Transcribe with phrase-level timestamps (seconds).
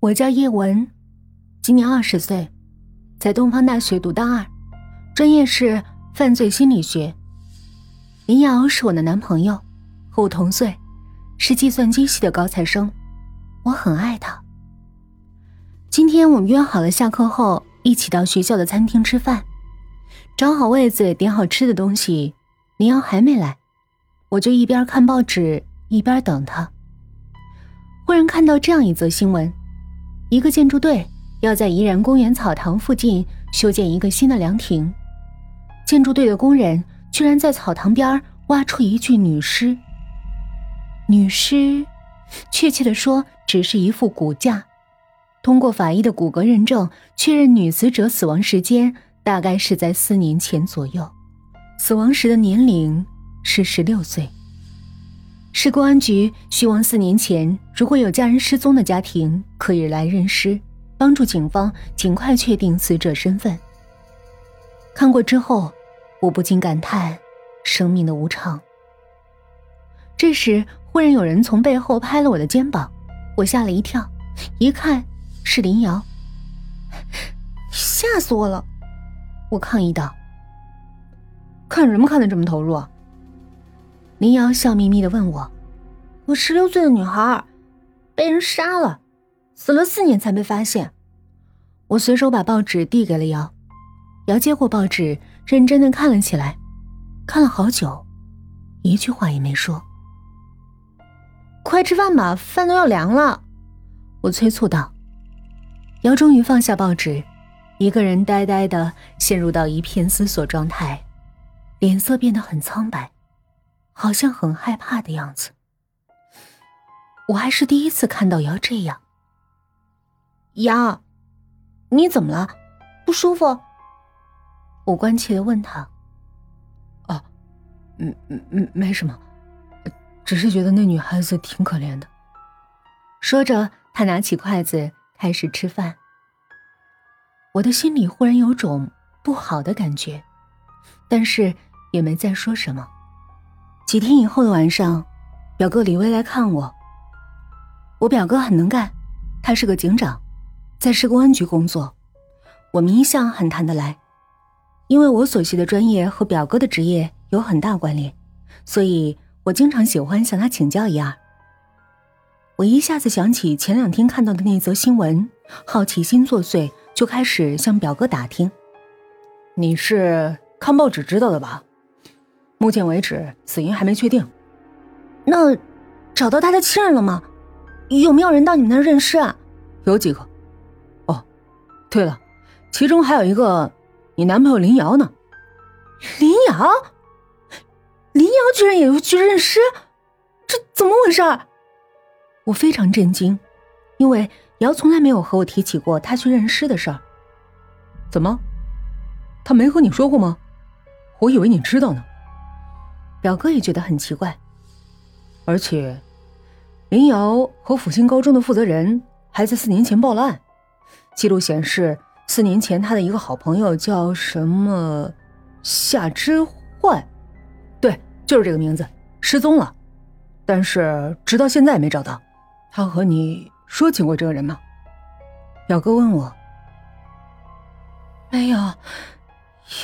[0.00, 0.86] 我叫叶文，
[1.60, 2.48] 今年二十岁，
[3.18, 4.46] 在东方大学读大二，
[5.12, 5.82] 专业是
[6.14, 7.12] 犯罪心理学。
[8.26, 9.60] 林瑶是我的男朋友，
[10.08, 10.72] 和我同岁，
[11.36, 12.88] 是计算机系的高材生，
[13.64, 14.40] 我很爱他。
[15.90, 19.42] 今天我们约好了下课后一起到学校的餐厅吃饭，
[20.36, 22.36] 找好位子，点好吃的东西。
[22.76, 23.58] 林瑶还没来，
[24.28, 26.70] 我就一边看报纸一边等他。
[28.06, 29.52] 忽然看到这样一则新闻。
[30.30, 31.06] 一个建筑队
[31.40, 34.92] 要在怡然公园草堂附近修建一个新的凉亭，
[35.86, 39.76] 建筑队的工人居然在草堂边挖出一具女尸。
[41.08, 41.86] 女尸，
[42.50, 44.64] 确切的说，只是一副骨架。
[45.42, 51.10] 通过法医的骨骼认证，确认女死者死亡时间大概是在四年前左右，
[51.78, 53.06] 死亡时的年龄
[53.42, 54.28] 是十六岁。
[55.60, 60.56] 市公安局希望四年前如果有家人失踪的家庭可以来认尸，
[60.96, 63.58] 帮助警方尽快确定死者身份。
[64.94, 65.72] 看过之后，
[66.22, 67.18] 我不禁感叹
[67.64, 68.60] 生命的无常。
[70.16, 72.88] 这时，忽然有人从背后拍了我的肩膀，
[73.36, 74.08] 我吓了一跳，
[74.60, 75.02] 一看
[75.42, 76.00] 是林瑶，
[77.72, 78.64] 吓死我了！
[79.50, 80.14] 我抗议道
[81.68, 82.88] ：“看什么看的这么投入啊？”
[84.18, 85.50] 林瑶笑眯眯的问我
[86.26, 87.44] ：“我十六岁的女孩，
[88.16, 89.00] 被人杀了，
[89.54, 90.92] 死了四年才被发现。”
[91.86, 93.54] 我随手把报纸递给了瑶，
[94.26, 96.58] 瑶接过报纸，认真的看了起来，
[97.26, 98.04] 看了好久，
[98.82, 99.80] 一句话也没说。
[101.62, 103.40] 快吃饭吧，饭都要凉了，
[104.20, 104.92] 我催促道。
[106.02, 107.22] 瑶终于放下报纸，
[107.78, 111.00] 一个人呆呆的陷入到一片思索状态，
[111.78, 113.10] 脸色变得很苍白。
[114.00, 115.50] 好像很害怕的样子，
[117.26, 119.00] 我还是第一次看到瑶这样。
[120.52, 121.02] 瑶，
[121.88, 122.48] 你怎么了？
[123.04, 123.58] 不舒服？
[124.86, 125.80] 我关切的问他。
[127.08, 127.20] 哦，
[127.98, 129.18] 嗯嗯，没什么，
[130.24, 132.06] 只是觉得那女孩子挺可怜的。
[133.20, 135.96] 说着，他拿起筷子开始吃饭。
[137.52, 138.88] 我的心里忽然有种
[139.24, 140.22] 不好的感觉，
[141.08, 141.52] 但是
[141.90, 142.88] 也没再说什么。
[143.88, 145.02] 几天以后的晚上，
[145.56, 146.74] 表哥李威来看我。
[147.98, 148.92] 我表哥很能干，
[149.42, 150.20] 他是个警长，
[150.78, 151.94] 在市公安局工作。
[152.74, 153.96] 我们一向很谈得来，
[154.88, 158.12] 因为我所学的专业和表哥的职业有很大关联，
[158.66, 161.14] 所以我经常喜欢向他请教一二。
[162.56, 165.30] 我一下子想起前两天看到的那则新闻，
[165.66, 168.50] 好奇心作祟，就开始向表哥打听
[169.56, 171.62] ：“你是看报纸知道的吧？”
[172.58, 174.28] 目前为止，死因还没确定。
[175.24, 175.56] 那
[176.14, 177.22] 找到他的亲人了吗？
[177.88, 179.34] 有没有人到你们那认尸啊？
[179.84, 180.20] 有几个。
[181.06, 181.24] 哦，
[181.88, 182.18] 对了，
[182.70, 183.72] 其中还有一个
[184.14, 185.10] 你男朋友林瑶呢。
[186.18, 186.70] 林瑶，
[188.12, 189.60] 林瑶居然也要去认尸，
[190.46, 191.22] 这怎么回事？
[192.44, 193.38] 我非常震惊，
[193.96, 196.98] 因为瑶从来没有和我提起过他去认尸的事儿。
[198.10, 198.38] 怎么，
[199.44, 200.36] 他没和你说过吗？
[201.20, 202.04] 我以为你知道呢。
[203.20, 204.36] 表哥也觉得很奇怪，
[205.44, 206.00] 而且，
[206.88, 210.40] 林瑶和阜新高中的负责人还在四年前报了案。
[211.14, 215.12] 记录显示，四年前他的一个好朋友叫什么
[215.62, 216.42] 夏之
[216.80, 217.04] 焕，
[217.80, 218.86] 对，就是这个名字，
[219.20, 219.74] 失踪了，
[220.46, 222.20] 但是直到现在也没找到。
[222.70, 224.58] 他和你说起过这个人吗？
[225.66, 226.32] 表哥问我。
[228.30, 228.58] 没有，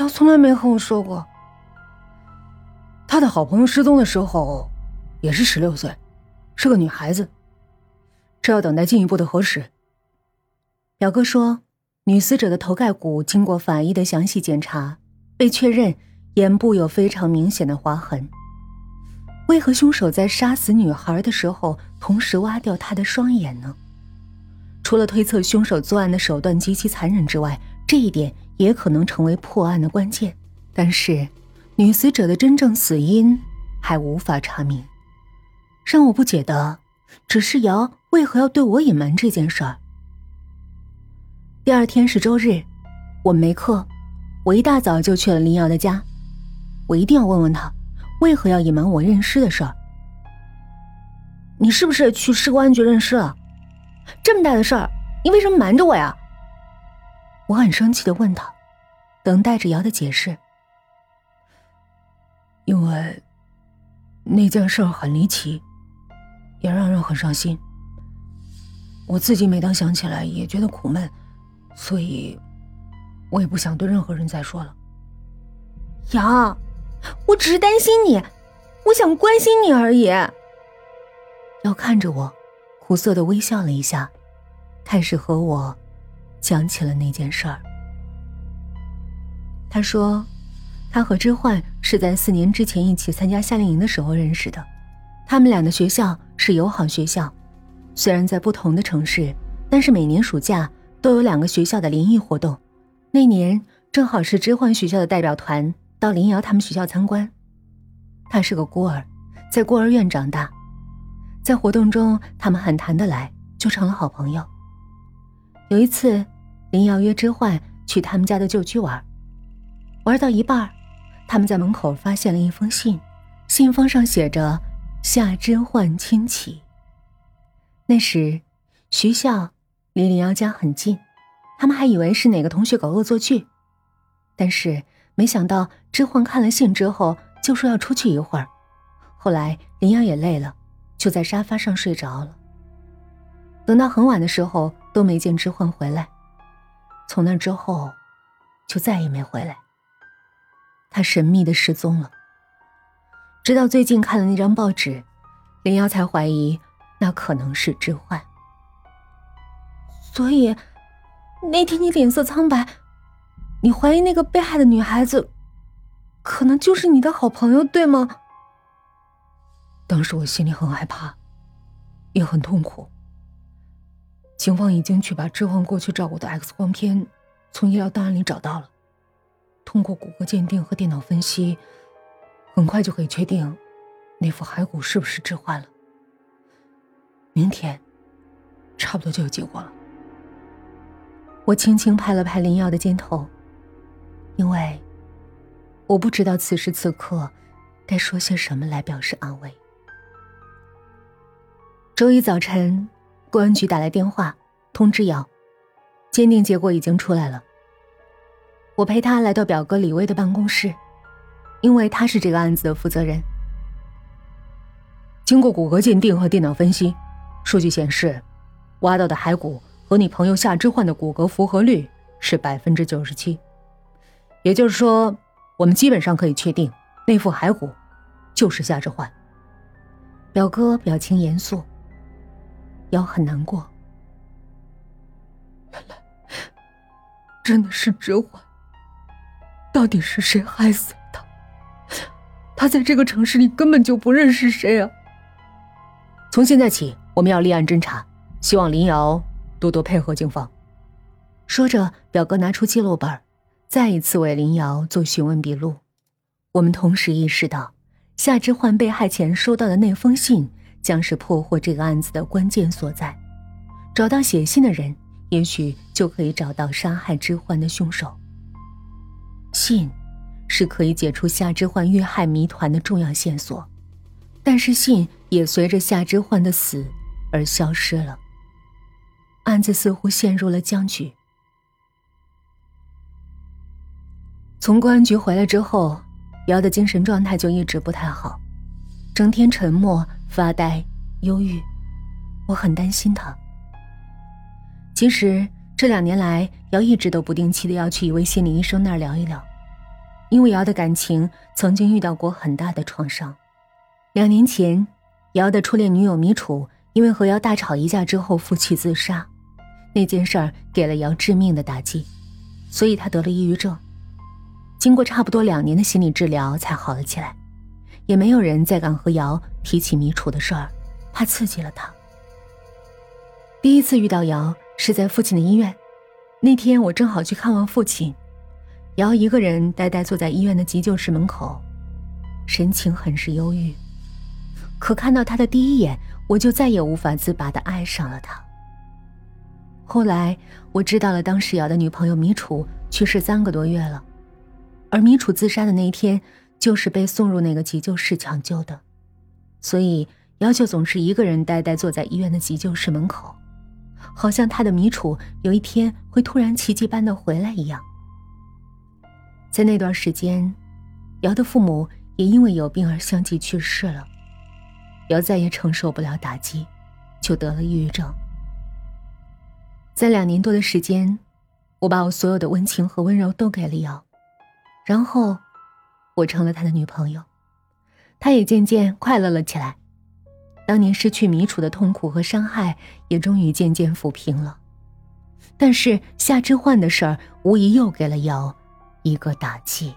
[0.00, 1.26] 瑶从来没和我说过。
[3.12, 4.70] 他的好朋友失踪的时候，
[5.20, 5.94] 也是十六岁，
[6.56, 7.28] 是个女孩子。
[8.40, 9.66] 这要等待进一步的核实。
[10.96, 11.60] 表哥说，
[12.04, 14.96] 女死者的头盖骨经过法医的详细检查，
[15.36, 15.94] 被确认
[16.36, 18.26] 眼部有非常明显的划痕。
[19.48, 23.76] 为何凶手在杀死女孩的时候，同时挖掉她的双眼呢？
[24.82, 30.34] 除了推测凶手作案的手段极其残忍之外，这一点也可能成为破案的关键。
[30.72, 31.28] 但是。
[31.76, 33.40] 女死者的真正死因
[33.80, 34.84] 还无法查明，
[35.86, 36.78] 让我不解的
[37.26, 39.78] 只是瑶为何要对我隐瞒这件事儿。
[41.64, 42.62] 第二天是周日，
[43.24, 43.86] 我没课，
[44.44, 46.02] 我一大早就去了林瑶的家，
[46.86, 47.72] 我一定要问问他
[48.20, 49.74] 为何要隐瞒我认尸的事儿。
[51.58, 53.34] 你是不是去市公安局认尸了？
[54.22, 54.90] 这么大的事儿，
[55.24, 56.14] 你为什么瞒着我呀？
[57.46, 58.52] 我很生气的问他，
[59.22, 60.36] 等待着瑶的解释。
[62.64, 63.22] 因为
[64.24, 65.60] 那件事很离奇，
[66.60, 67.58] 也让人很伤心。
[69.08, 71.10] 我自己每当想起来也觉得苦闷，
[71.74, 72.38] 所以，
[73.30, 74.74] 我也不想对任何人再说了。
[76.12, 76.56] 杨，
[77.26, 78.22] 我只是担心你，
[78.86, 80.06] 我想关心你而已。
[81.64, 82.32] 要看着我，
[82.80, 84.10] 苦涩的微笑了一下，
[84.84, 85.76] 开始和我
[86.40, 87.60] 讲起了那件事儿。
[89.70, 90.24] 他说，
[90.92, 94.62] 他和知焕是在四年之前一起参加夏令营的时候认识的，
[95.26, 97.32] 他们俩的学校是友好学校。
[97.94, 99.34] 虽然在不同的城市，
[99.70, 102.54] 但是每年暑假都有两个学校的联谊活动。
[103.10, 103.58] 那年
[103.90, 107.26] 正好是知焕学校的代表团到林瑶他们学校参观。
[108.28, 109.02] 他是个孤儿，
[109.50, 110.50] 在孤儿院长大，
[111.42, 114.44] 在活动中他们很谈得来，就成了好朋友。
[115.70, 116.22] 有一次，
[116.70, 119.02] 林瑶约知焕去他们家的旧居玩，
[120.04, 120.68] 玩到一半，
[121.32, 123.00] 他们在门口发现了一封信，
[123.48, 124.60] 信封上写着
[125.02, 126.60] “夏之焕亲戚”。
[127.88, 128.42] 那时，
[128.90, 129.48] 学校
[129.94, 130.98] 离林瑶家很近，
[131.58, 133.46] 他们还以为是哪个同学搞恶作剧，
[134.36, 134.82] 但是
[135.14, 138.46] 没想到知焕看了信之后就说要出去一会儿。
[139.16, 140.54] 后来林瑶也累了，
[140.98, 142.36] 就在沙发上睡着了。
[143.64, 146.06] 等到很晚的时候都没见知焕回来，
[147.08, 147.90] 从那之后
[148.68, 149.56] 就再也没回来。
[150.92, 152.10] 他神秘的失踪了。
[153.42, 155.02] 直到最近看了那张报纸，
[155.62, 156.60] 林瑶才怀疑。
[157.00, 158.22] 那可能是置换，
[160.14, 160.54] 所以
[161.50, 162.64] 那天你脸色苍白，
[163.60, 165.28] 你怀疑那个被害的女孩子
[166.22, 168.08] 可能就是你的好朋友，对吗？
[169.88, 171.16] 当时我心里很害怕，
[172.12, 172.88] 也很痛苦。
[174.38, 177.08] 警方已经去把置换过去照过的 X 光片
[177.50, 178.70] 从医疗档案里找到了，
[179.64, 181.56] 通过骨骼鉴定和电脑分析，
[182.54, 183.56] 很快就可以确定
[184.18, 185.66] 那副骸骨是不是置换了。
[187.32, 187.80] 明天，
[188.76, 189.72] 差不多就有结果了。
[191.44, 193.26] 我轻轻拍了拍林瑶的肩头，
[194.36, 194.80] 因为
[195.86, 197.30] 我不知道此时此刻
[197.86, 199.52] 该说些什么来表示安慰。
[201.96, 202.88] 周一早晨，
[203.30, 204.36] 公安局打来电话
[204.72, 205.28] 通知瑶，
[206.10, 207.42] 鉴定结果已经出来了。
[208.74, 210.74] 我陪他来到表哥李威的办公室，
[211.60, 213.20] 因为他是这个案子的负责人。
[215.24, 216.94] 经过骨骼鉴定和电脑分析。
[217.44, 218.22] 数据显示，
[218.80, 221.88] 挖到的骸骨和你朋友夏之焕的骨骼符合率
[222.20, 223.36] 是百分之九十七，
[224.44, 225.12] 也就是说，
[225.56, 226.72] 我们基本上可以确定
[227.04, 227.68] 那副骸骨
[228.32, 229.12] 就是夏之焕。
[230.32, 231.64] 表哥表情严肃，
[232.90, 233.66] 腰很难过。
[235.72, 235.96] 原 来
[237.42, 238.40] 真的是之焕，
[239.82, 241.24] 到底是谁害死了他？
[242.54, 244.88] 他在这个城市里根本就不认识谁啊！
[246.30, 246.96] 从现在起。
[247.14, 248.06] 我们要立案侦查，
[248.40, 249.20] 希望林瑶
[249.58, 250.48] 多多配合警方。
[251.48, 253.18] 说着，表哥拿出记录本，
[253.66, 255.74] 再一次为林瑶做询问笔录。
[256.52, 257.74] 我们同时意识到，
[258.16, 260.48] 夏之焕被害前收到的那封信
[260.80, 263.18] 将是破获这个案子的关键所在。
[263.92, 264.94] 找到写信的人，
[265.30, 268.16] 也许就可以找到杀害之焕的凶手。
[269.52, 269.90] 信，
[270.48, 273.68] 是可以解除夏之焕遇害谜团的重要线索，
[274.42, 276.84] 但是信也随着夏之焕的死。
[277.32, 278.18] 而消失了。
[279.44, 281.10] 案子似乎陷入了僵局。
[284.60, 285.98] 从公安局回来之后，
[286.48, 288.38] 瑶的精神状态就一直不太好，
[289.14, 290.84] 整天沉默、发呆、
[291.22, 291.58] 忧郁，
[292.46, 293.34] 我很担心他。
[294.94, 295.48] 其实
[295.82, 299.42] 这两年来，瑶一直都不定期的要去一位心理医生那儿聊一聊，
[300.30, 303.34] 因为瑶的感情曾经遇到过很大的创伤。
[304.12, 304.86] 两年前，
[305.32, 306.68] 瑶的初恋女友米楚。
[306.92, 309.26] 因为和瑶大吵一架之后负气自杀，
[309.92, 312.06] 那件事儿给了瑶致命的打击，
[312.70, 313.76] 所以她得了抑郁症。
[314.78, 317.34] 经过差不多两年的心理治疗才好了起来，
[318.06, 320.70] 也没有人再敢和瑶提起米楚的事儿，
[321.12, 321.92] 怕刺激了她。
[323.60, 325.72] 第一次遇到瑶是在父亲的医院，
[326.40, 328.12] 那天我正好去看望父亲，
[328.96, 331.62] 姚一个人呆呆坐在医院的急救室门口，
[332.48, 333.72] 神情很是忧郁。
[334.80, 335.96] 可看到他的第一眼。
[336.28, 338.42] 我就再也无法自拔的爱上了他。
[339.84, 340.36] 后来
[340.70, 344.02] 我知道了，当时瑶的女朋友米楚去世三个多月了，
[344.88, 346.18] 而米楚自杀的那一天，
[346.58, 348.80] 就是被送入那个急救室抢救的，
[349.60, 350.08] 所以
[350.38, 353.34] 瑶就总是一个人呆呆坐在医院的急救室门口，
[354.14, 357.80] 好像他的米楚有一天会突然奇迹般的回来一样。
[359.50, 360.54] 在那段时间，
[361.20, 364.06] 瑶的父母也因为有病而相继去世了。
[365.08, 366.66] 瑶再也承受不了打击，
[367.20, 368.10] 就得了抑郁症。
[369.94, 371.18] 在两年多的时间，
[371.80, 374.04] 我把我所有的温情和温柔都给了瑶，
[374.86, 375.36] 然后
[376.14, 377.22] 我成了他的女朋友，
[378.18, 379.76] 他也渐渐快乐了起来。
[380.66, 382.76] 当年失去米楚的痛苦和伤害
[383.08, 384.56] 也终于渐渐抚平了，
[385.56, 388.54] 但是夏之焕的事儿无疑又给了瑶
[389.02, 389.94] 一个打击。